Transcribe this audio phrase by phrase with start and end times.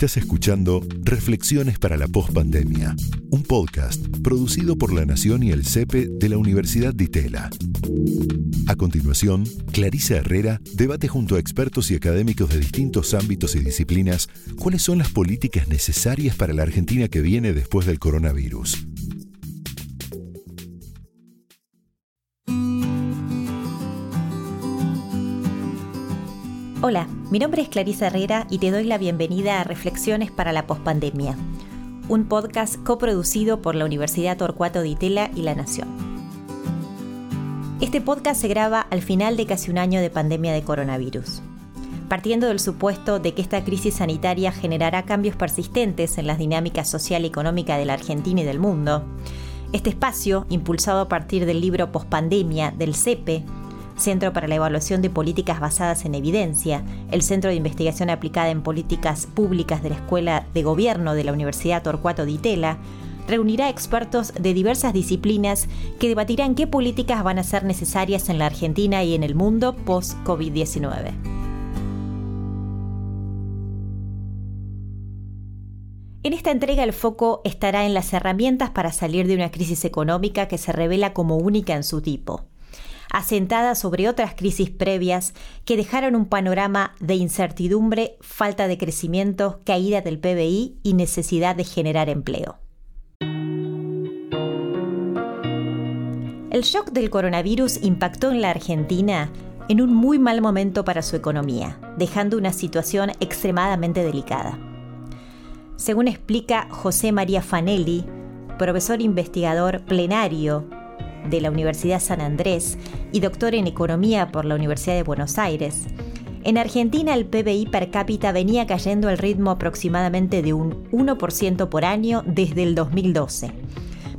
[0.00, 2.96] Estás escuchando Reflexiones para la Postpandemia,
[3.28, 7.50] un podcast producido por La Nación y el CEPE de la Universidad de Itela.
[8.66, 14.30] A continuación, Clarisa Herrera debate junto a expertos y académicos de distintos ámbitos y disciplinas
[14.58, 18.86] cuáles son las políticas necesarias para la Argentina que viene después del coronavirus.
[26.82, 30.66] Hola, mi nombre es Clarisa Herrera y te doy la bienvenida a Reflexiones para la
[30.66, 31.36] Postpandemia,
[32.08, 35.88] un podcast coproducido por la Universidad Torcuato de Itela y La Nación.
[37.82, 41.42] Este podcast se graba al final de casi un año de pandemia de coronavirus.
[42.08, 47.24] Partiendo del supuesto de que esta crisis sanitaria generará cambios persistentes en las dinámicas social
[47.24, 49.04] y económica de la Argentina y del mundo,
[49.74, 53.44] este espacio, impulsado a partir del libro Postpandemia del CEPE,
[54.00, 58.62] Centro para la Evaluación de Políticas Basadas en Evidencia, el Centro de Investigación Aplicada en
[58.62, 62.78] Políticas Públicas de la Escuela de Gobierno de la Universidad Torcuato Di Tella,
[63.28, 68.46] reunirá expertos de diversas disciplinas que debatirán qué políticas van a ser necesarias en la
[68.46, 71.12] Argentina y en el mundo post-COVID-19.
[76.22, 80.48] En esta entrega el foco estará en las herramientas para salir de una crisis económica
[80.48, 82.50] que se revela como única en su tipo
[83.10, 90.00] asentada sobre otras crisis previas que dejaron un panorama de incertidumbre, falta de crecimiento, caída
[90.00, 92.58] del PBI y necesidad de generar empleo.
[96.50, 99.30] El shock del coronavirus impactó en la Argentina
[99.68, 104.58] en un muy mal momento para su economía, dejando una situación extremadamente delicada.
[105.76, 108.04] Según explica José María Fanelli,
[108.58, 110.68] profesor investigador plenario
[111.28, 112.78] de la Universidad San Andrés
[113.12, 115.86] y doctor en Economía por la Universidad de Buenos Aires,
[116.42, 121.84] en Argentina el PBI per cápita venía cayendo al ritmo aproximadamente de un 1% por
[121.84, 123.52] año desde el 2012,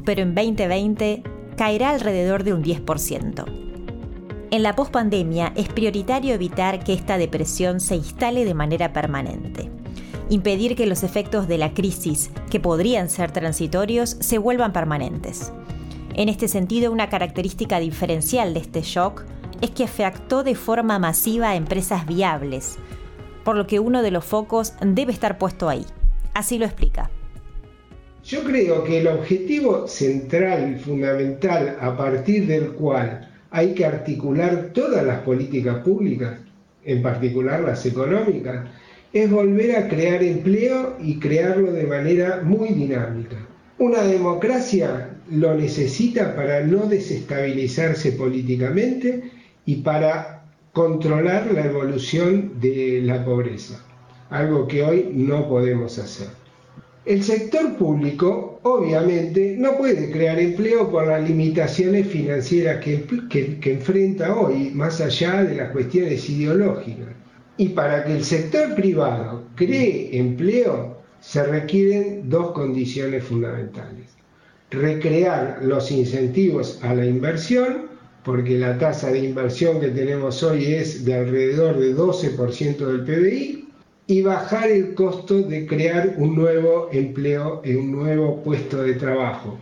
[0.05, 1.23] pero en 2020
[1.57, 3.45] caerá alrededor de un 10%.
[4.51, 9.71] En la pospandemia es prioritario evitar que esta depresión se instale de manera permanente.
[10.29, 15.51] Impedir que los efectos de la crisis, que podrían ser transitorios, se vuelvan permanentes.
[16.13, 19.23] En este sentido, una característica diferencial de este shock
[19.61, 22.77] es que afectó de forma masiva a empresas viables,
[23.45, 25.85] por lo que uno de los focos debe estar puesto ahí.
[26.33, 27.09] Así lo explica.
[28.23, 34.71] Yo creo que el objetivo central y fundamental a partir del cual hay que articular
[34.73, 36.39] todas las políticas públicas,
[36.83, 38.67] en particular las económicas,
[39.13, 43.37] es volver a crear empleo y crearlo de manera muy dinámica.
[43.77, 49.31] Una democracia lo necesita para no desestabilizarse políticamente
[49.65, 53.83] y para controlar la evolución de la pobreza,
[54.29, 56.27] algo que hoy no podemos hacer.
[57.03, 64.35] El sector público obviamente no puede crear empleo por las limitaciones financieras que, que, enfrenta
[64.35, 67.07] hoy, más allá de las cuestiones ideológicas.
[67.57, 74.20] Y para que el sector privado cree empleo, se requieren dos condiciones fundamentales.
[74.71, 77.89] Recrear los incentivos a la inversión,
[78.23, 83.67] porque la tasa de inversión que tenemos hoy es de alrededor de 12% del PBI,
[84.07, 89.57] y bajar el costo de crear un nuevo empleo, un nuevo puesto de trabajo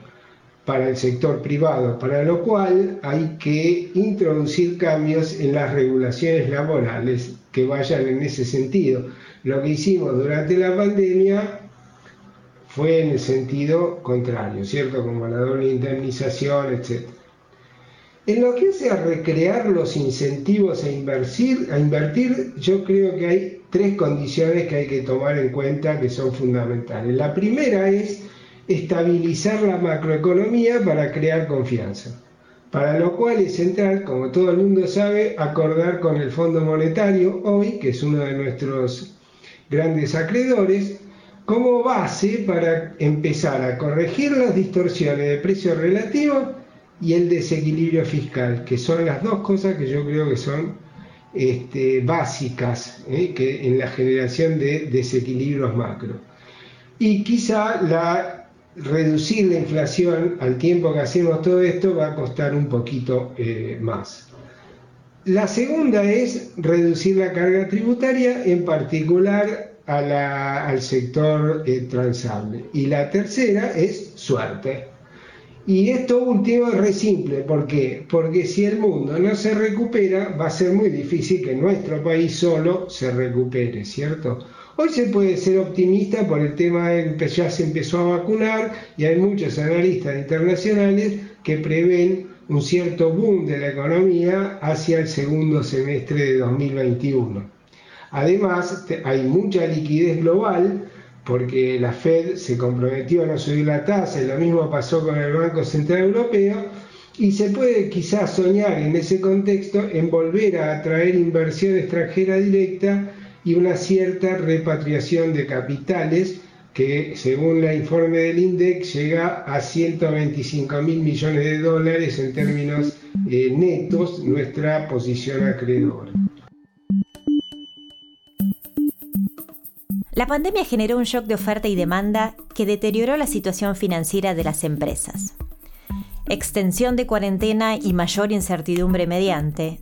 [0.66, 7.34] para el sector privado, para lo cual hay que introducir cambios en las regulaciones laborales
[7.52, 9.08] que vayan en ese sentido.
[9.44, 11.69] Lo que hicimos durante la pandemia
[12.80, 15.04] fue en el sentido contrario, ¿cierto?
[15.04, 17.10] Como la doble indemnización, etc.
[18.26, 23.28] En lo que hace a recrear los incentivos a invertir, a invertir, yo creo que
[23.28, 27.14] hay tres condiciones que hay que tomar en cuenta que son fundamentales.
[27.18, 28.24] La primera es
[28.70, 32.18] estabilizar la macroeconomía para crear confianza
[32.72, 37.42] para lo cual es central, como todo el mundo sabe, acordar con el Fondo Monetario
[37.44, 39.16] hoy, que es uno de nuestros
[39.72, 40.99] grandes acreedores,
[41.50, 46.44] como base para empezar a corregir las distorsiones de precios relativos
[47.02, 50.76] y el desequilibrio fiscal, que son las dos cosas que yo creo que son
[51.34, 53.34] este, básicas ¿eh?
[53.34, 56.18] que en la generación de desequilibrios macro.
[57.00, 62.54] Y quizá la, reducir la inflación al tiempo que hacemos todo esto va a costar
[62.54, 64.30] un poquito eh, más.
[65.26, 72.66] La segunda es reducir la carga tributaria, en particular al sector eh, transable.
[72.74, 74.86] Y la tercera es suerte.
[75.66, 78.06] Y esto último es re simple, ¿por qué?
[78.10, 82.36] Porque si el mundo no se recupera, va a ser muy difícil que nuestro país
[82.36, 84.40] solo se recupere, ¿cierto?
[84.78, 88.72] Hoy se puede ser optimista por el tema de que ya se empezó a vacunar
[88.98, 95.08] y hay muchos analistas internacionales que prevén un cierto boom de la economía hacia el
[95.08, 97.59] segundo semestre de 2021.
[98.12, 100.90] Además, hay mucha liquidez global
[101.26, 105.18] porque la Fed se comprometió a no subir la tasa y lo mismo pasó con
[105.18, 106.66] el Banco Central Europeo
[107.20, 113.12] y se puede quizás soñar en ese contexto en volver a atraer inversión extranjera directa
[113.44, 116.42] y una cierta repatriación de capitales
[116.74, 122.98] que según el informe del INDEX llega a 125 mil millones de dólares en términos
[123.30, 126.12] eh, netos nuestra posición acreedora.
[130.20, 134.44] La pandemia generó un shock de oferta y demanda que deterioró la situación financiera de
[134.44, 135.36] las empresas.
[136.28, 139.80] Extensión de cuarentena y mayor incertidumbre mediante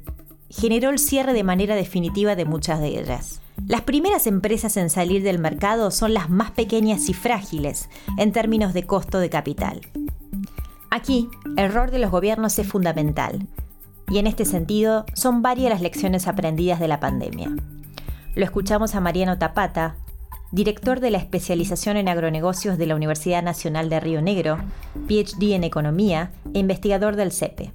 [0.51, 3.41] generó el cierre de manera definitiva de muchas de ellas.
[3.65, 8.75] Las primeras empresas en salir del mercado son las más pequeñas y frágiles en términos
[8.75, 9.81] de costo de capital.
[10.91, 13.47] Aquí, el rol de los gobiernos es fundamental,
[14.07, 17.49] y en este sentido son varias las lecciones aprendidas de la pandemia.
[18.35, 19.95] Lo escuchamos a Mariano Tapata,
[20.51, 24.57] director de la especialización en agronegocios de la Universidad Nacional de Río Negro,
[25.07, 27.71] PhD en Economía e investigador del CEPE.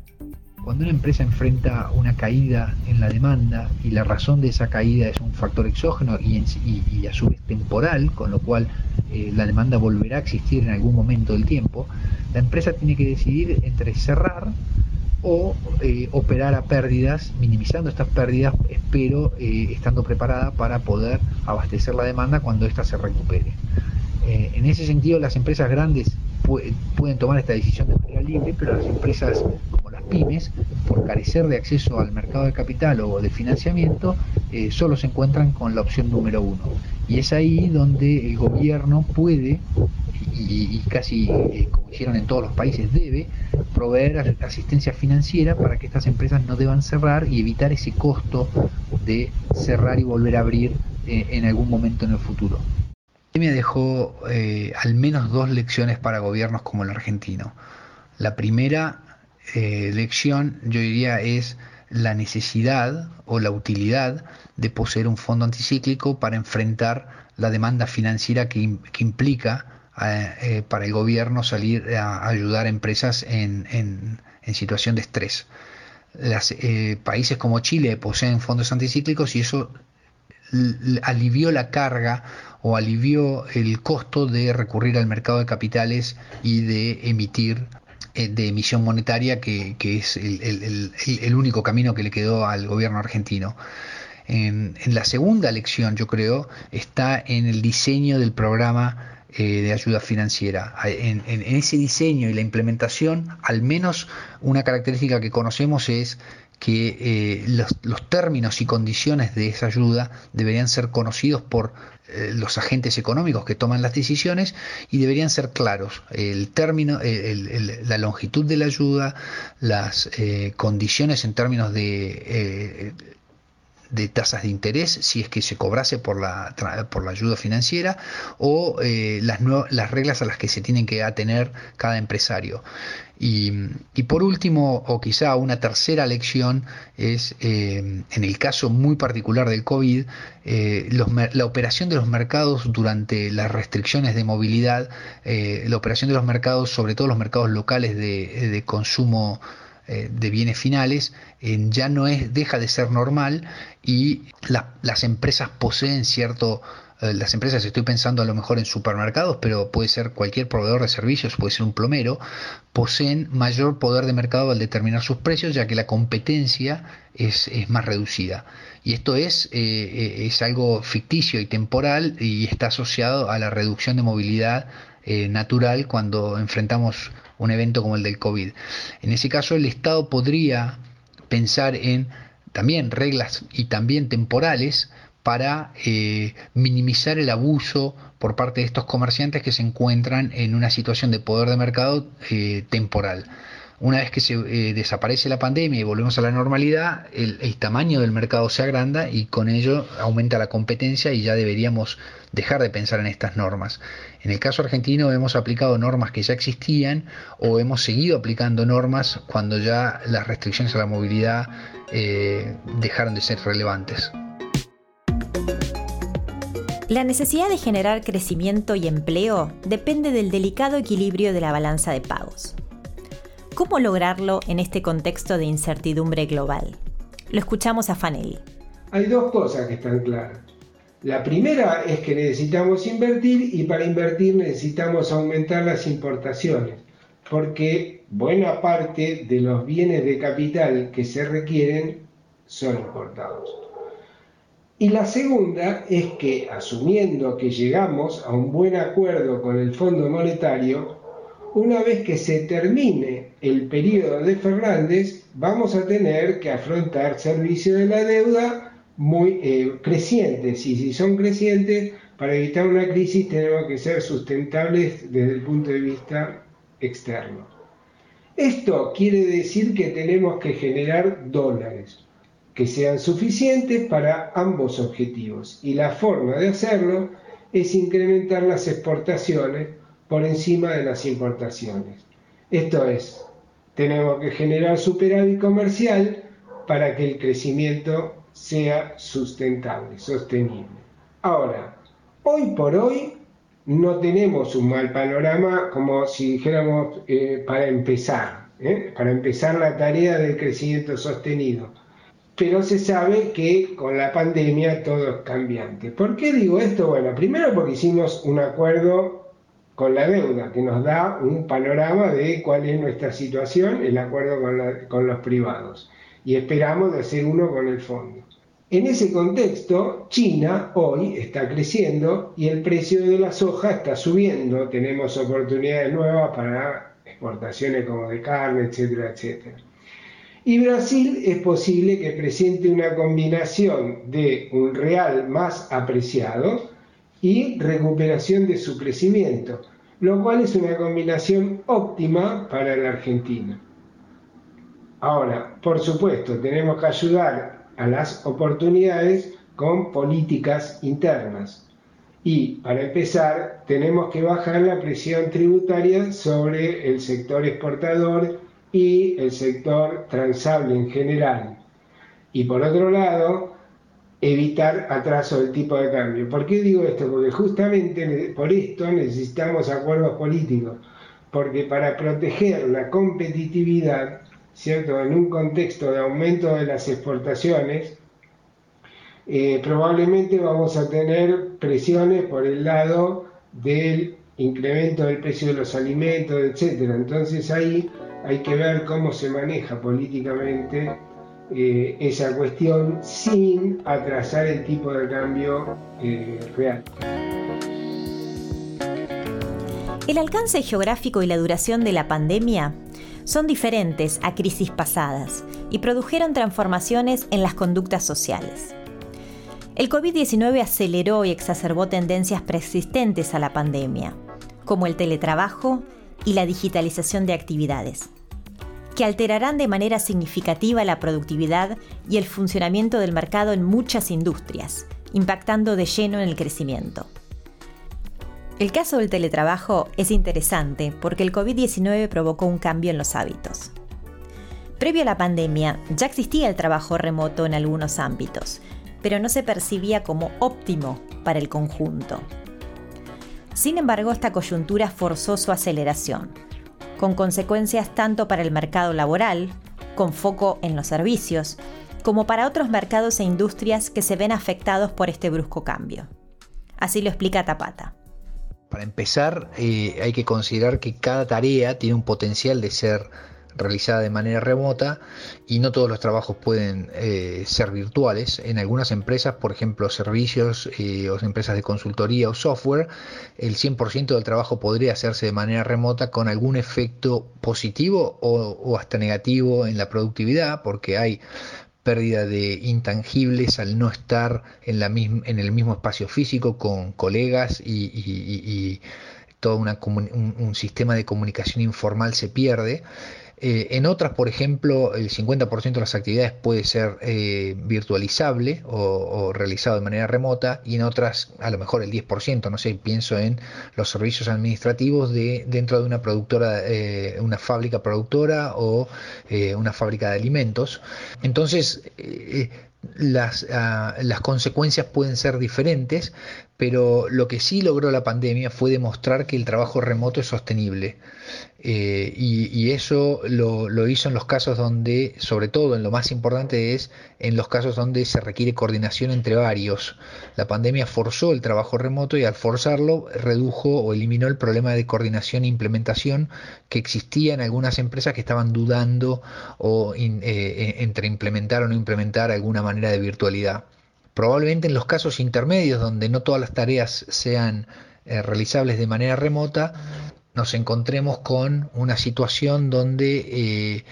[0.64, 5.08] Cuando una empresa enfrenta una caída en la demanda y la razón de esa caída
[5.08, 8.68] es un factor exógeno y, a su vez temporal, con lo cual
[9.12, 11.88] eh, la demanda volverá a existir en algún momento del tiempo,
[12.32, 14.52] la empresa tiene que decidir entre cerrar
[15.22, 21.94] o eh, operar a pérdidas, minimizando estas pérdidas, espero eh, estando preparada para poder abastecer
[21.94, 23.52] la demanda cuando ésta se recupere.
[24.26, 26.16] Eh, en ese sentido, las empresas grandes
[26.96, 30.50] pueden tomar esta decisión de manera libre, pero las empresas como las pymes,
[30.88, 34.16] por carecer de acceso al mercado de capital o de financiamiento,
[34.70, 36.64] solo se encuentran con la opción número uno.
[37.06, 39.60] Y es ahí donde el gobierno puede
[40.32, 43.28] y, casi eh, como hicieron en todos los países debe
[43.74, 48.48] proveer asistencia financiera para que estas empresas no deban cerrar y evitar ese costo
[49.04, 50.72] de cerrar y volver a abrir
[51.06, 52.58] eh, en algún momento en el futuro.
[53.34, 57.54] Me dejó eh, al menos dos lecciones para gobiernos como el argentino.
[58.18, 58.98] La primera
[59.54, 61.58] lección, yo diría, es
[61.90, 64.24] la necesidad o la utilidad
[64.56, 69.66] de poseer un fondo anticíclico para enfrentar la demanda financiera que, que implica
[70.00, 75.46] eh, para el gobierno salir a ayudar a empresas en, en, situación de estrés.
[76.14, 79.70] Las, eh, países como Chile poseen fondos anticíclicos y eso
[81.02, 82.24] alivió la carga
[82.62, 87.66] o alivió el costo de recurrir al mercado de capitales y de emitir
[88.14, 92.46] eh, de emisión monetaria que, que es el, el, el, único camino que le quedó
[92.46, 93.56] al gobierno argentino.
[94.26, 99.72] En, en la segunda lección, yo creo, está en el diseño del programa eh, de
[99.72, 100.74] ayuda financiera.
[100.84, 104.08] En, ese diseño y la implementación, al menos
[104.42, 106.18] una característica que conocemos es
[106.58, 111.72] que eh, los, términos y condiciones de esa ayuda deberían ser conocidos por
[112.08, 114.54] eh, los agentes económicos que toman las decisiones
[114.90, 116.02] y deberían ser claros.
[116.10, 119.14] El término, la longitud de la ayuda,
[119.60, 120.10] las
[120.56, 122.92] condiciones en términos de
[123.92, 126.56] de tasas de interés si es que se cobrase por la,
[126.90, 127.98] por la ayuda financiera
[128.38, 132.64] o eh, las, las reglas a las que se tienen que atener cada empresario.
[133.24, 133.52] Y,
[134.08, 136.64] por último, o quizá una tercera lección,
[136.96, 140.06] es eh, en el caso muy particular del COVID,
[140.44, 144.88] eh, la operación de los mercados durante las restricciones de movilidad,
[145.24, 149.40] la operación de los mercados, sobre todo los mercados locales de, de consumo
[149.88, 153.48] eh, de bienes finales ya no es deja de ser normal
[153.82, 154.22] y
[154.82, 156.62] las empresas poseen cierto
[157.00, 160.82] eh, las empresas estoy pensando a lo mejor en supermercados pero puede ser cualquier proveedor
[160.82, 162.20] de servicios puede ser un plomero
[162.72, 166.84] poseen mayor poder de mercado al determinar sus precios ya que la competencia
[167.14, 168.44] es, más reducida
[168.84, 173.96] y esto es, eh, es algo ficticio y temporal y está asociado a la reducción
[173.96, 174.66] de movilidad
[175.04, 178.52] natural cuando enfrentamos un evento como el del COVID.
[179.02, 180.78] En ese caso el Estado podría
[181.28, 182.06] pensar en
[182.52, 184.90] también reglas y también temporales
[185.22, 190.70] para eh, minimizar el abuso por parte de estos comerciantes que se encuentran en una
[190.70, 193.24] situación de poder de mercado eh, temporal.
[193.82, 198.00] Una vez que se eh, desaparece la pandemia y volvemos a la normalidad, el, tamaño
[198.00, 201.98] del mercado se agranda y con ello aumenta la competencia y ya deberíamos
[202.30, 203.80] dejar de pensar en estas normas.
[204.22, 207.06] En el caso argentino hemos aplicado normas que ya existían
[207.40, 211.48] o hemos seguido aplicando normas cuando ya las restricciones a la movilidad
[211.90, 214.12] eh, dejaron de ser relevantes.
[216.88, 222.00] La necesidad de generar crecimiento y empleo depende del delicado equilibrio de la balanza de
[222.00, 222.54] pagos.
[223.54, 226.74] ¿Cómo lograrlo en este contexto de incertidumbre global?
[227.30, 228.38] Lo escuchamos a Fanelli.
[228.92, 230.38] Hay dos cosas que están claras.
[231.02, 236.76] La primera es que necesitamos invertir y para invertir necesitamos aumentar las importaciones,
[237.28, 241.98] porque buena parte de los bienes de capital que se requieren
[242.46, 243.50] son importados.
[244.78, 250.08] Y la segunda es que, asumiendo que llegamos a un buen acuerdo con el Fondo
[250.08, 250.96] Monetario,
[251.54, 257.76] una vez que se termine el periodo de Fernández, vamos a tener que afrontar servicios
[257.76, 260.64] de la deuda muy eh, crecientes.
[260.64, 265.70] Y si son crecientes, para evitar una crisis tenemos que ser sustentables desde el punto
[265.70, 266.44] de vista
[266.80, 267.48] externo.
[268.36, 271.98] Esto quiere decir que tenemos que generar dólares
[272.54, 275.58] que sean suficientes para ambos objetivos.
[275.64, 277.10] Y la forma de hacerlo
[277.52, 279.68] es incrementar las exportaciones
[280.06, 282.04] por encima de las importaciones.
[282.52, 283.24] Esto es,
[283.82, 286.22] tenemos que generar superávit comercial
[286.68, 290.78] para que el crecimiento sea sustentable, sostenible.
[291.22, 291.76] Ahora,
[292.22, 293.14] hoy por hoy
[293.66, 298.92] no tenemos un mal panorama como si dijéramos eh, para empezar, ¿eh?
[298.96, 301.68] para empezar la tarea del crecimiento sostenido.
[302.36, 305.90] Pero se sabe que con la pandemia todo es cambiante.
[305.90, 306.86] ¿Por qué digo esto?
[306.86, 309.21] Bueno, primero porque hicimos un acuerdo
[309.74, 314.40] con la deuda, que nos da un panorama de cuál es nuestra situación, el acuerdo
[314.88, 315.90] con, los privados.
[316.24, 318.22] Y esperamos de hacer uno con el fondo.
[318.70, 324.68] En ese contexto, China hoy está creciendo y el precio de la soja está subiendo.
[324.68, 329.56] Tenemos oportunidades nuevas para exportaciones como de carne, etcétera, etcétera.
[330.44, 336.71] Y Brasil es posible que presente una combinación de un real más apreciado,
[337.22, 339.62] y recuperación de su crecimiento,
[340.00, 343.58] lo cual es una combinación óptima para la Argentina.
[345.00, 351.68] Ahora, por supuesto, tenemos que ayudar a las oportunidades con políticas internas.
[352.24, 358.40] Y para empezar, tenemos que bajar la presión tributaria sobre el sector exportador
[358.72, 361.58] y el sector transable en general.
[362.32, 363.51] Y por otro lado,
[364.22, 366.28] evitar atraso del tipo de cambio.
[366.28, 367.10] ¿Por qué digo esto?
[367.10, 370.74] Porque justamente por esto necesitamos acuerdos políticos,
[371.32, 374.20] porque para proteger la competitividad,
[374.54, 375.00] ¿cierto?
[375.00, 377.98] En un contexto de aumento de las exportaciones,
[379.26, 385.74] eh, probablemente vamos a tener presiones por el lado del incremento del precio de los
[385.74, 386.94] alimentos, etcétera.
[386.94, 387.90] Entonces ahí
[388.24, 390.96] hay que ver cómo se maneja políticamente
[391.54, 396.82] eh, esa cuestión sin atrasar el tipo de cambio eh, real.
[400.06, 402.74] El alcance geográfico y la duración de la pandemia
[403.24, 408.74] son diferentes a crisis pasadas y produjeron transformaciones en las conductas sociales.
[409.74, 414.14] El COVID-19 aceleró y exacerbó tendencias preexistentes a la pandemia,
[414.64, 415.82] como el teletrabajo
[416.24, 418.10] y la digitalización de actividades
[418.94, 424.86] que alterarán de manera significativa la productividad y el funcionamiento del mercado en muchas industrias,
[425.12, 427.06] impactando de lleno en el crecimiento.
[428.58, 433.72] El caso del teletrabajo es interesante porque el COVID-19 provocó un cambio en los hábitos.
[434.78, 438.60] Previo a la pandemia ya existía el trabajo remoto en algunos ámbitos,
[439.00, 442.20] pero no se percibía como óptimo para el conjunto.
[443.54, 446.30] Sin embargo, esta coyuntura forzó su aceleración,
[446.98, 449.50] con consecuencias tanto para el mercado laboral,
[449.94, 451.58] con foco en los servicios,
[452.02, 456.08] como para otros mercados e industrias que se ven afectados por este brusco cambio.
[456.78, 457.94] Así lo explica Tapata.
[458.68, 463.10] Para empezar, eh, hay que considerar que cada tarea tiene un potencial de ser
[463.56, 465.00] realizada de manera remota
[465.46, 468.40] y no todos los trabajos pueden eh, ser virtuales.
[468.44, 472.88] En algunas empresas, por ejemplo, servicios eh, o empresas de consultoría o software,
[473.38, 478.98] el 100% del trabajo podría hacerse de manera remota con algún efecto positivo o, hasta
[478.98, 481.20] negativo en la productividad, porque hay
[481.82, 487.60] pérdida de intangibles al no estar en, la en el mismo espacio físico con colegas
[487.64, 488.80] y,
[489.40, 492.84] todo un sistema de comunicación informal se pierde.
[493.44, 499.32] Eh, en otras, por ejemplo, el 50% de las actividades puede ser eh, virtualizable o,
[499.32, 503.18] realizado de manera remota y en otras a lo mejor el 10%, no sé, pienso
[503.18, 503.40] en
[503.74, 508.86] los servicios administrativos de dentro de una productora, eh, una fábrica productora o
[509.56, 510.80] una fábrica de alimentos.
[511.24, 511.82] Entonces,
[513.50, 516.12] ah, las consecuencias pueden ser diferentes,
[516.56, 520.96] pero lo que sí logró la pandemia fue demostrar que el trabajo remoto es sostenible.
[521.64, 526.74] Eh, y, eso lo, hizo en los casos donde, sobre todo en lo más importante
[526.74, 529.96] es en los casos donde se requiere coordinación entre varios.
[530.36, 534.86] La pandemia forzó el trabajo remoto y al forzarlo redujo o eliminó el problema de
[534.86, 536.30] coordinación e implementación
[536.68, 539.22] que existía en algunas empresas que estaban dudando
[539.58, 543.64] o eh, entre implementar o no implementar alguna manera de virtualidad.
[544.14, 547.66] Probablemente en los casos intermedios donde no todas las tareas sean
[548.04, 549.72] eh, realizables de manera remota,
[550.34, 553.84] nos encontremos con una situación donde eh,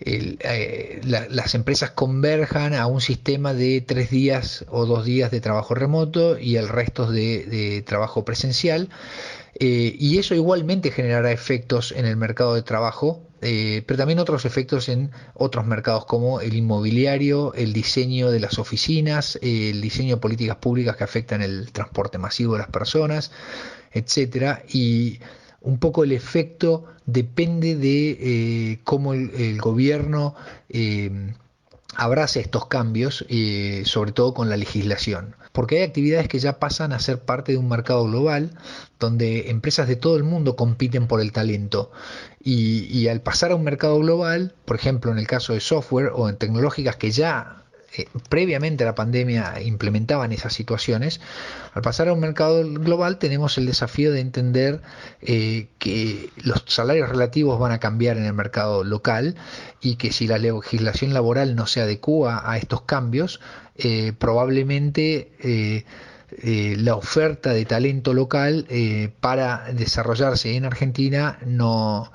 [0.00, 5.74] eh, las empresas converjan a un sistema de tres días o dos días de trabajo
[5.74, 8.90] remoto y el resto de, trabajo presencial.
[9.60, 14.88] Eh, y eso igualmente generará efectos en el mercado de trabajo, pero también otros efectos
[14.88, 20.56] en otros mercados como el inmobiliario, el diseño de las oficinas, el diseño de políticas
[20.56, 23.30] públicas que afectan el transporte masivo de las personas,
[23.92, 24.62] etcétera.
[24.68, 25.20] Y
[25.60, 30.34] un poco el efecto depende de eh, cómo el, gobierno
[30.68, 31.34] eh,
[31.96, 35.36] abrace estos cambios, eh, sobre todo con la legislación.
[35.52, 38.50] Porque hay actividades que ya pasan a ser parte de un mercado global,
[39.00, 41.90] donde empresas de todo el mundo compiten por el talento.
[42.40, 46.12] Y, y al pasar a un mercado global, por ejemplo en el caso de software
[46.14, 47.64] o en tecnológicas que ya
[47.96, 51.22] eh, previamente a la pandemia implementaban esas situaciones,
[51.72, 54.82] al pasar a un mercado global tenemos el desafío de entender
[55.22, 59.36] eh, que los salarios relativos van a cambiar en el mercado local
[59.80, 63.40] y que si la legislación laboral no se adecua a estos cambios,
[63.76, 65.32] eh, probablemente
[66.40, 68.66] la oferta de talento local
[69.20, 72.12] para desarrollarse en Argentina no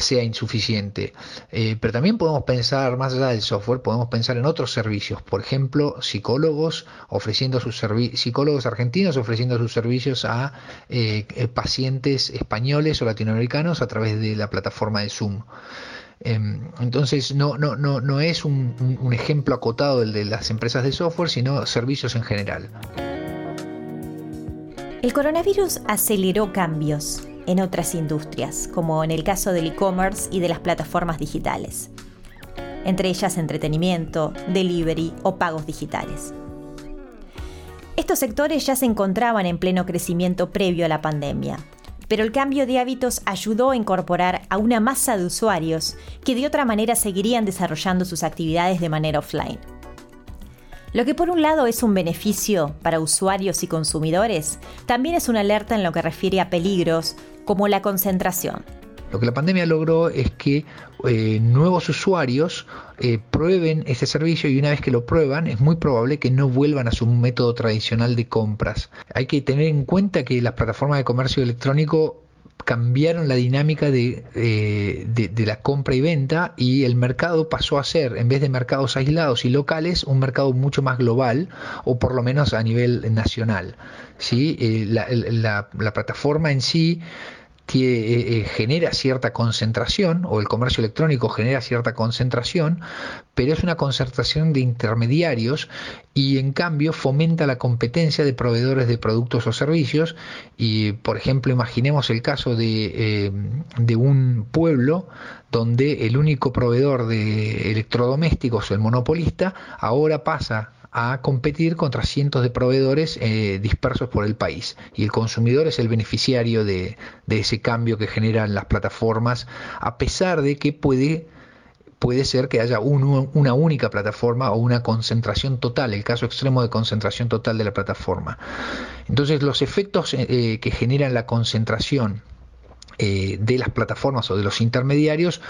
[0.00, 1.12] sea insuficiente.
[1.50, 5.40] Eh, pero también podemos pensar, más allá del software, podemos pensar en otros servicios, por
[5.40, 7.82] ejemplo, psicólogos ofreciendo sus
[8.14, 10.52] psicólogos argentinos ofreciendo sus servicios a
[10.88, 15.42] eh, eh, pacientes españoles o latinoamericanos a través de la plataforma de Zoom.
[16.20, 20.90] Em, entonces no, no, no, no es un ejemplo acotado el de las empresas de
[20.90, 22.68] software, sino servicios en general.
[25.00, 30.50] El coronavirus aceleró cambios en otras industrias, como en el caso del e-commerce y de
[30.50, 31.90] las plataformas digitales,
[32.84, 36.34] entre ellas entretenimiento, delivery o pagos digitales.
[37.96, 41.58] Estos sectores ya se encontraban en pleno crecimiento previo a la pandemia,
[42.06, 46.46] pero el cambio de hábitos ayudó a incorporar a una masa de usuarios que de
[46.46, 49.58] otra manera seguirían desarrollando sus actividades de manera offline.
[50.94, 55.40] Lo que por un lado es un beneficio para usuarios y consumidores, también es una
[55.40, 57.14] alerta en lo que refiere a peligros
[57.48, 58.62] como la concentración.
[59.10, 60.66] Lo que la pandemia logró es que
[61.08, 62.66] eh, nuevos usuarios
[62.98, 66.50] eh, prueben ese servicio y una vez que lo prueban es muy probable que no
[66.50, 68.90] vuelvan a su método tradicional de compras.
[69.14, 72.22] Hay que tener en cuenta que las plataformas de comercio electrónico
[72.66, 77.84] cambiaron la dinámica eh, de, de, la compra y venta y el mercado pasó a
[77.84, 81.48] ser, en vez de mercados aislados y locales, un mercado mucho más global
[81.86, 83.76] o por lo menos a nivel nacional.
[84.18, 84.84] ¿sí?
[84.90, 87.00] la plataforma en sí
[87.68, 92.80] que eh, eh, genera cierta concentración, o el comercio electrónico genera cierta concentración,
[93.34, 95.68] pero es una concentración de intermediarios
[96.14, 100.16] y en cambio fomenta la competencia de proveedores de productos o servicios.
[100.56, 103.32] Y por ejemplo, imaginemos el caso de, eh,
[103.76, 105.06] de un pueblo
[105.52, 112.50] donde el único proveedor de electrodomésticos, el monopolista, ahora pasa a competir contra cientos de
[112.50, 114.76] proveedores eh, dispersos por el país.
[114.94, 116.96] Y el consumidor es el beneficiario de,
[117.28, 119.46] ese cambio que generan las plataformas,
[119.80, 121.28] a pesar de que puede,
[121.98, 126.70] puede ser que haya una única plataforma o una concentración total, el caso extremo de
[126.70, 128.38] concentración total de la plataforma.
[129.08, 132.22] Entonces los efectos eh, que generan la concentración
[133.00, 135.40] eh, de las plataformas o de los intermediarios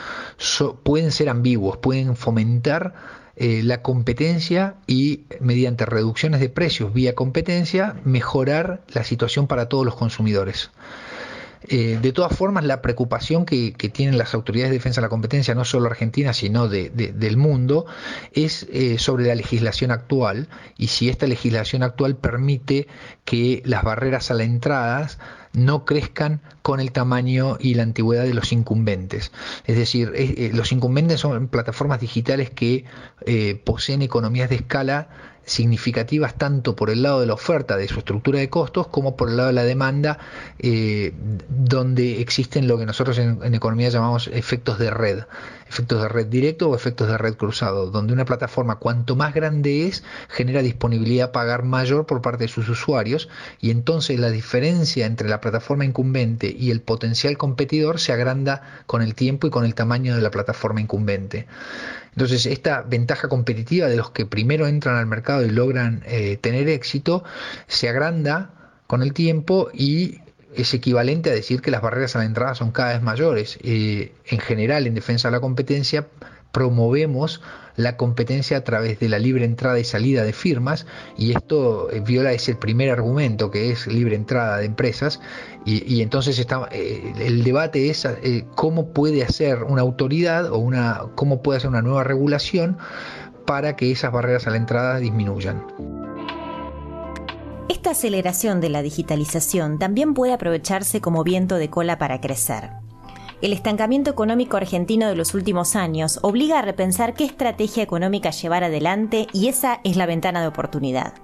[0.82, 2.92] pueden ser ambiguos, pueden fomentar
[3.40, 9.84] eh, la competencia y mediante reducciones de precios vía competencia mejorar la situación para todos
[9.84, 10.70] los consumidores.
[11.62, 15.54] Eh, de todas formas, la preocupación que, tienen las autoridades de defensa de la competencia,
[15.54, 17.86] no solo argentina, sino del mundo,
[18.32, 22.86] es eh, sobre la legislación actual y si esta legislación actual permite
[23.24, 25.08] que las barreras a la entrada
[25.52, 29.32] no crezcan con el tamaño y la antigüedad de los incumbentes.
[29.66, 32.84] Es decir, eh, los incumbentes son plataformas digitales que
[33.64, 35.08] poseen economías de escala
[35.48, 39.30] significativas tanto por el lado de la oferta de su estructura de costos como por
[39.30, 40.18] el lado de la demanda,
[40.58, 41.12] eh,
[41.48, 45.20] donde existen lo que nosotros en, economía llamamos efectos de red,
[45.68, 49.86] efectos de red directo o efectos de red cruzado, donde una plataforma cuanto más grande
[49.86, 53.28] es, genera disponibilidad a pagar mayor por parte de sus usuarios
[53.60, 59.02] y entonces la diferencia entre la plataforma incumbente y el potencial competidor se agranda con
[59.02, 61.46] el tiempo y con el tamaño de la plataforma incumbente.
[62.12, 66.68] Entonces, esta ventaja competitiva de los que primero entran al mercado y logran eh, tener
[66.68, 67.22] éxito
[67.68, 70.20] se agranda con el tiempo y
[70.58, 73.58] es equivalente a decir que las barreras a la entrada son cada vez mayores.
[73.62, 76.08] Eh, en general, en defensa de la competencia,
[76.50, 77.40] promovemos
[77.76, 82.00] la competencia a través de la libre entrada y salida de firmas y esto eh,
[82.00, 85.20] viola ese primer argumento que es libre entrada de empresas
[85.64, 88.08] y, entonces eh, el debate es
[88.54, 92.78] cómo puede hacer una autoridad o una cómo puede hacer una nueva regulación
[93.46, 95.62] para que esas barreras a la entrada disminuyan.
[97.68, 102.70] Esta aceleración de la digitalización también puede aprovecharse como viento de cola para crecer
[103.40, 108.64] el estancamiento económico argentino de los últimos años obliga a repensar qué estrategia económica llevar
[108.64, 111.14] adelante y esa es la ventana de oportunidad.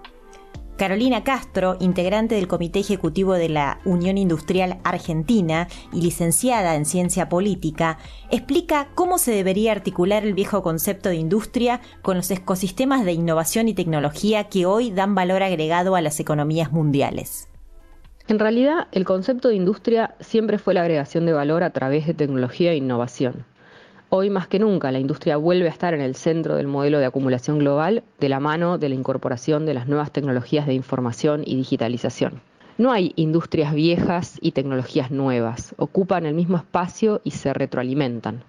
[0.77, 7.29] Carolina Castro, integrante del Comité Ejecutivo de la Unión Industrial Argentina y licenciada en Ciencia
[7.29, 7.99] Política,
[8.31, 13.69] explica cómo se debería articular el viejo concepto de industria con los ecosistemas de innovación
[13.69, 17.49] y tecnología que hoy dan valor agregado a las economías mundiales.
[18.27, 22.15] En realidad, el concepto de industria siempre fue la agregación de valor a través de
[22.15, 23.45] tecnología e innovación.
[24.17, 27.05] Hoy más que nunca, la industria vuelve a estar en el centro del modelo de
[27.05, 31.57] acumulación global de la mano de la incorporación de las nuevas tecnologías de información y
[31.57, 32.41] digitalización.
[32.79, 38.45] No hay industrias viejas y tecnologías nuevas, ocupan el mismo espacio y se retroalimentan.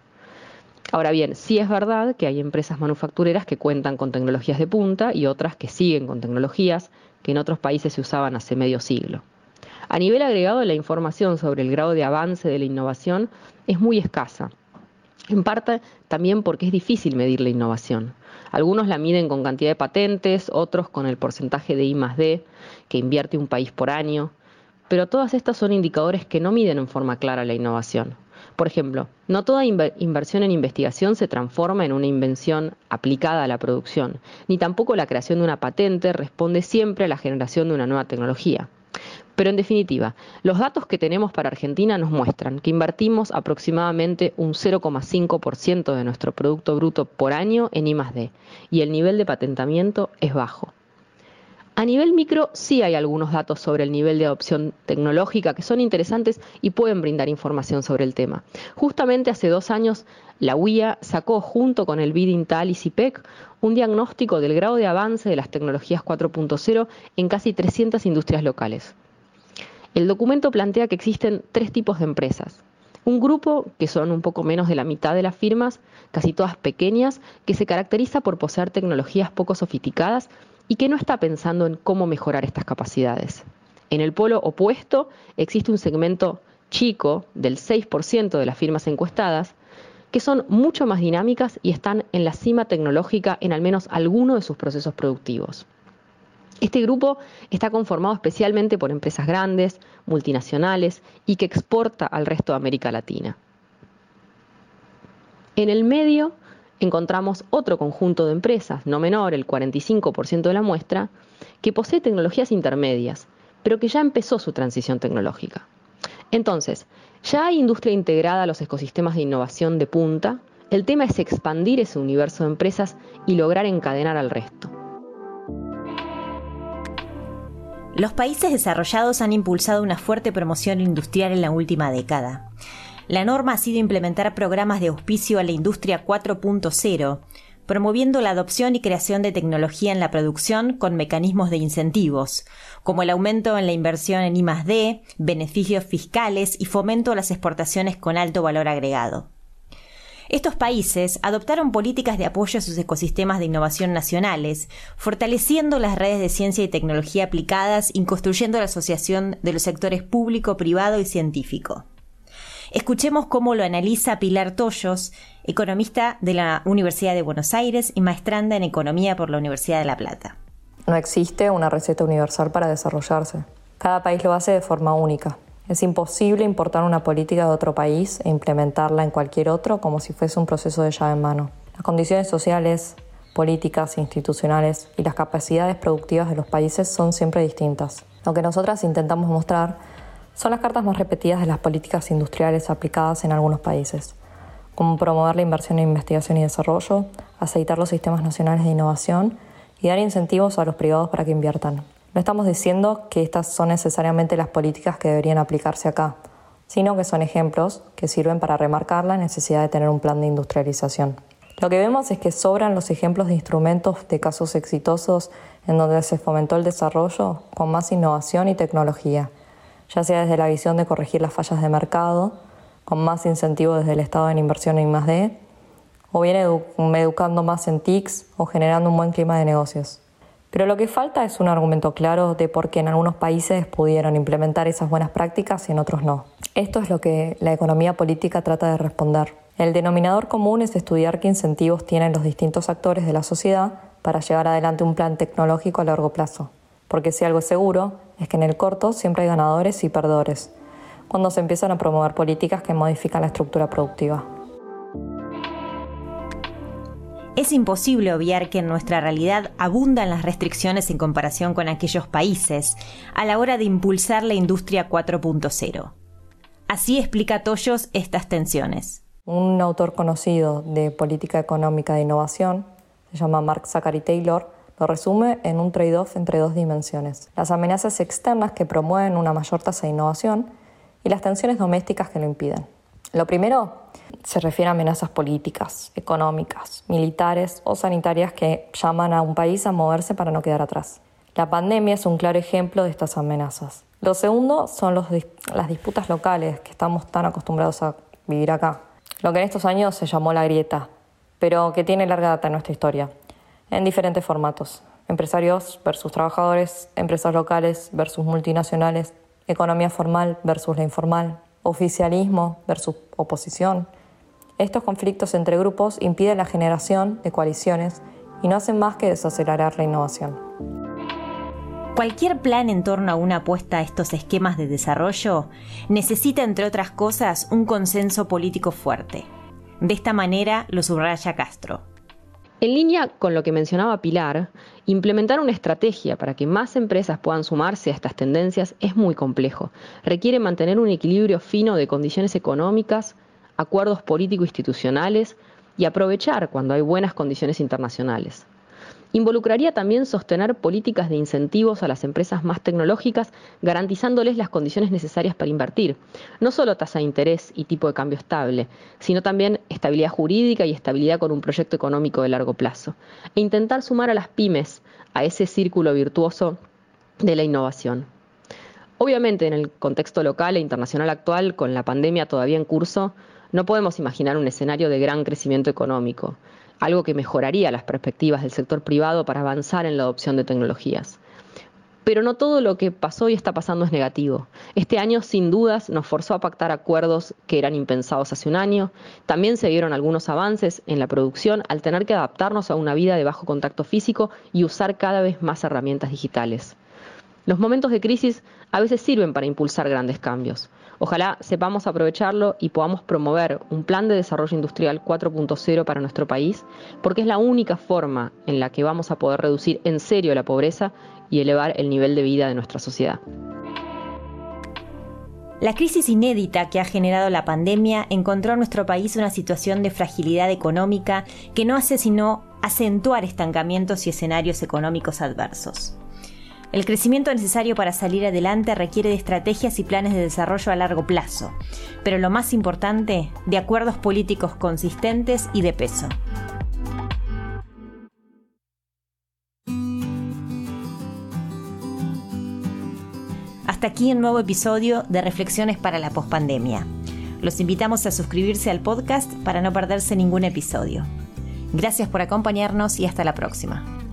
[0.91, 5.15] Ahora bien, sí es verdad que hay empresas manufactureras que cuentan con tecnologías de punta
[5.15, 6.91] y otras que siguen con tecnologías
[7.23, 9.23] que en otros países se usaban hace medio siglo.
[9.89, 13.29] A nivel agregado, la información sobre el grado de avance de la innovación
[13.65, 14.51] es muy escasa.
[15.27, 18.13] En parte también porque es difícil medir la innovación.
[18.51, 22.45] Algunos la miden con cantidad de patentes, otros con el porcentaje de I D
[22.87, 24.31] que invierte un país por año,
[24.87, 28.15] pero todas estas son indicadores que no miden en forma clara la innovación.
[28.55, 33.57] Por ejemplo, no toda inversión en investigación se transforma en una invención aplicada a la
[33.57, 37.87] producción, ni tampoco la creación de una patente responde siempre a la generación de una
[37.87, 38.69] nueva tecnología.
[39.35, 44.53] Pero en definitiva, los datos que tenemos para Argentina nos muestran que invertimos aproximadamente un
[44.53, 48.31] 0,5% de nuestro Producto Bruto por año en I+D
[48.71, 50.73] y el nivel de patentamiento es bajo.
[51.77, 55.81] A nivel micro sí hay algunos datos sobre el nivel de adopción tecnológica que son
[55.81, 58.43] interesantes y pueden brindar información sobre el tema.
[58.75, 60.05] Justamente hace dos años
[60.39, 63.21] la UIA sacó junto con el BIDINTAL y CIPEC
[63.59, 68.95] un diagnóstico del grado de avance de las tecnologías 4.0 en casi 300 industrias locales.
[69.95, 72.59] El documento plantea que existen tres tipos de empresas.
[73.05, 75.79] Un grupo, que son un poco menos de la mitad de las firmas,
[76.11, 80.29] casi todas pequeñas, que se caracteriza por poseer tecnologías poco sofisticadas
[80.67, 83.45] y que no está pensando en cómo mejorar estas capacidades.
[83.89, 89.53] En el polo opuesto existe un segmento chico del 6% de las firmas encuestadas,
[90.11, 94.35] que son mucho más dinámicas y están en la cima tecnológica en al menos alguno
[94.35, 95.65] de sus procesos productivos.
[96.61, 97.17] Este grupo
[97.51, 103.37] está conformado especialmente por empresas grandes, multinacionales y que exporta al resto de América Latina.
[105.55, 106.31] En el medio
[106.79, 111.09] encontramos otro conjunto de empresas, no menor, el 45% de la muestra,
[111.61, 113.27] que posee tecnologías intermedias,
[113.63, 115.67] pero que ya empezó su transición tecnológica.
[116.31, 116.85] Entonces,
[117.23, 120.39] ya hay industria integrada a los ecosistemas de innovación de punta,
[120.71, 124.84] el tema es expandir ese universo de empresas y lograr encadenar al resto.
[127.95, 132.49] Los países desarrollados han impulsado una fuerte promoción industrial en la última década.
[133.07, 137.19] La norma ha sido implementar programas de auspicio a la industria 4.0,
[137.65, 142.45] promoviendo la adopción y creación de tecnología en la producción con mecanismos de incentivos,
[142.83, 147.95] como el aumento en la inversión en I+D, beneficios fiscales y fomento a las exportaciones
[147.95, 149.29] con alto valor agregado.
[150.27, 156.19] Estos países adoptaron políticas de apoyo a sus ecosistemas de innovación nacionales, fortaleciendo las redes
[156.19, 161.05] de ciencia y tecnología aplicadas y construyendo la asociación de los sectores público, privado y
[161.05, 161.83] científico.
[162.71, 168.55] Escuchemos cómo lo analiza Pilar Toyos, economista de la Universidad de Buenos Aires y maestranda
[168.55, 170.37] en economía por la Universidad de La Plata.
[170.87, 173.43] No existe una receta universal para desarrollarse.
[173.77, 175.37] Cada país lo hace de forma única.
[175.67, 180.13] Es imposible importar una política de otro país e implementarla en cualquier otro como si
[180.13, 181.49] fuese un proceso de llave en mano.
[181.73, 182.95] Las condiciones sociales,
[183.33, 188.05] políticas, institucionales y las capacidades productivas de los países son siempre distintas.
[188.25, 189.77] Lo que nosotras intentamos mostrar
[190.35, 194.13] son las cartas más repetidas de las políticas industriales aplicadas en algunos países,
[194.75, 197.05] como promover la inversión en investigación y desarrollo,
[197.39, 199.39] aceitar los sistemas nacionales de innovación
[199.81, 201.94] y dar incentivos a los privados para que inviertan.
[202.15, 206.15] No estamos diciendo que estas son necesariamente las políticas que deberían aplicarse acá,
[206.65, 210.27] sino que son ejemplos que sirven para remarcar la necesidad de tener un plan de
[210.27, 211.17] industrialización.
[211.57, 215.29] Lo que vemos es que sobran los ejemplos de instrumentos de casos exitosos
[215.67, 219.29] en donde se fomentó el desarrollo con más innovación y tecnología,
[219.93, 222.31] ya sea desde la visión de corregir las fallas de mercado,
[222.85, 225.37] con más incentivo desde el Estado en inversión en I+D,
[226.13, 226.37] o bien
[226.95, 229.99] educando más en TICs o generando un buen clima de negocios.
[230.49, 234.15] Pero lo que falta es un argumento claro de por qué en algunos países pudieron
[234.15, 236.25] implementar esas buenas prácticas y en otros no.
[236.53, 239.33] Esto es lo que la economía política trata de responder.
[239.57, 244.19] El denominador común es estudiar qué incentivos tienen los distintos actores de la sociedad para
[244.19, 246.51] llevar adelante un plan tecnológico a largo plazo.
[246.87, 250.51] Porque si algo es seguro, es que en el corto siempre hay ganadores y perdedores,
[251.07, 254.23] cuando se empiezan a promover políticas que modifican la estructura productiva.
[257.35, 262.77] Es imposible obviar que en nuestra realidad abundan las restricciones en comparación con aquellos países
[263.13, 265.91] a la hora de impulsar la industria 4.0.
[266.69, 269.03] Así explica Toyos estas tensiones.
[269.25, 272.65] Un autor conocido de política económica de innovación,
[273.11, 277.29] se llama Mark Zachary Taylor, lo resume en un trade-off entre dos dimensiones.
[277.35, 280.47] Las amenazas externas que promueven una mayor tasa de innovación
[281.03, 282.65] y las tensiones domésticas que lo impiden.
[283.15, 283.71] Lo primero
[284.25, 289.71] se refiere a amenazas políticas, económicas, militares o sanitarias que llaman a un país a
[289.71, 290.99] moverse para no quedar atrás.
[291.33, 293.85] La pandemia es un claro ejemplo de estas amenazas.
[294.01, 297.95] Lo segundo son las disputas locales que estamos tan acostumbrados a
[298.27, 298.81] vivir acá.
[299.21, 300.89] Lo que en estos años se llamó la grieta,
[301.39, 303.11] pero que tiene larga data en nuestra historia,
[303.71, 304.83] en diferentes formatos.
[305.07, 309.13] Empresarios versus trabajadores, empresas locales versus multinacionales,
[309.47, 313.87] economía formal versus la informal, oficialismo versus oposición.
[314.57, 318.01] Estos conflictos entre grupos impiden la generación de coaliciones
[318.41, 320.39] y no hacen más que desacelerar la innovación.
[321.95, 325.49] Cualquier plan en torno a una apuesta a estos esquemas de desarrollo
[325.89, 329.25] necesita, entre otras cosas, un consenso político fuerte.
[329.79, 331.94] De esta manera lo subraya Castro.
[332.61, 334.49] En línea con lo que mencionaba Pilar,
[334.85, 339.71] implementar una estrategia para que más empresas puedan sumarse a estas tendencias es muy complejo.
[340.05, 343.17] Requiere mantener un equilibrio fino de condiciones económicas,
[343.57, 345.35] acuerdos político-institucionales
[345.77, 348.47] y aprovechar cuando hay buenas condiciones internacionales.
[349.15, 355.33] Involucraría también sostener políticas de incentivos a las empresas más tecnológicas, garantizándoles las condiciones necesarias
[355.33, 355.95] para invertir.
[356.41, 358.67] No solo tasa de interés y tipo de cambio estable,
[358.99, 362.93] sino también estabilidad jurídica y estabilidad con un proyecto económico de largo plazo.
[363.35, 364.81] E intentar sumar a las pymes
[365.13, 366.57] a ese círculo virtuoso
[367.19, 368.07] de la innovación.
[368.97, 373.13] Obviamente, en el contexto local e internacional actual, con la pandemia todavía en curso,
[373.53, 376.35] no podemos imaginar un escenario de gran crecimiento económico
[376.85, 381.19] algo que mejoraría las perspectivas del sector privado para avanzar en la adopción de tecnologías.
[382.03, 384.45] Pero no todo lo que pasó y está pasando es negativo.
[384.75, 388.91] Este año, sin dudas, nos forzó a pactar acuerdos que eran impensados hace un año.
[389.25, 393.15] También se dieron algunos avances en la producción al tener que adaptarnos a una vida
[393.15, 396.77] de bajo contacto físico y usar cada vez más herramientas digitales.
[397.47, 400.69] Los momentos de crisis a veces sirven para impulsar grandes cambios.
[400.99, 406.65] Ojalá sepamos aprovecharlo y podamos promover un plan de desarrollo industrial 4.0 para nuestro país,
[407.01, 410.43] porque es la única forma en la que vamos a poder reducir en serio la
[410.43, 410.93] pobreza
[411.29, 413.19] y elevar el nivel de vida de nuestra sociedad.
[415.61, 419.89] La crisis inédita que ha generado la pandemia encontró en nuestro país una situación de
[419.89, 425.97] fragilidad económica que no hace sino acentuar estancamientos y escenarios económicos adversos.
[426.71, 431.07] El crecimiento necesario para salir adelante requiere de estrategias y planes de desarrollo a largo
[431.07, 431.53] plazo,
[432.03, 436.09] pero lo más importante, de acuerdos políticos consistentes y de peso.
[443.67, 446.85] Hasta aquí un nuevo episodio de Reflexiones para la Pospandemia.
[447.41, 451.05] Los invitamos a suscribirse al podcast para no perderse ningún episodio.
[451.73, 454.04] Gracias por acompañarnos y hasta la próxima.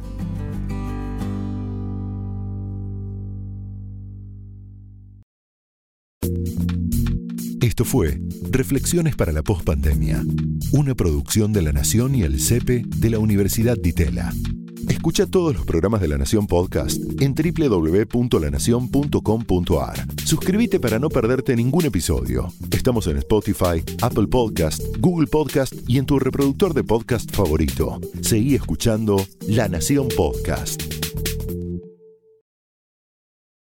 [7.63, 8.21] Esto fue
[8.51, 10.25] Reflexiones para la Postpandemia,
[10.73, 14.33] una producción de La Nación y el CEPE de la Universidad de Itela.
[14.89, 20.07] Escucha todos los programas de La Nación Podcast en www.lanacion.com.ar.
[20.25, 22.53] Suscríbete para no perderte ningún episodio.
[22.73, 28.01] Estamos en Spotify, Apple Podcast, Google Podcast y en tu reproductor de podcast favorito.
[28.23, 31.12] Seguí escuchando La Nación Podcast.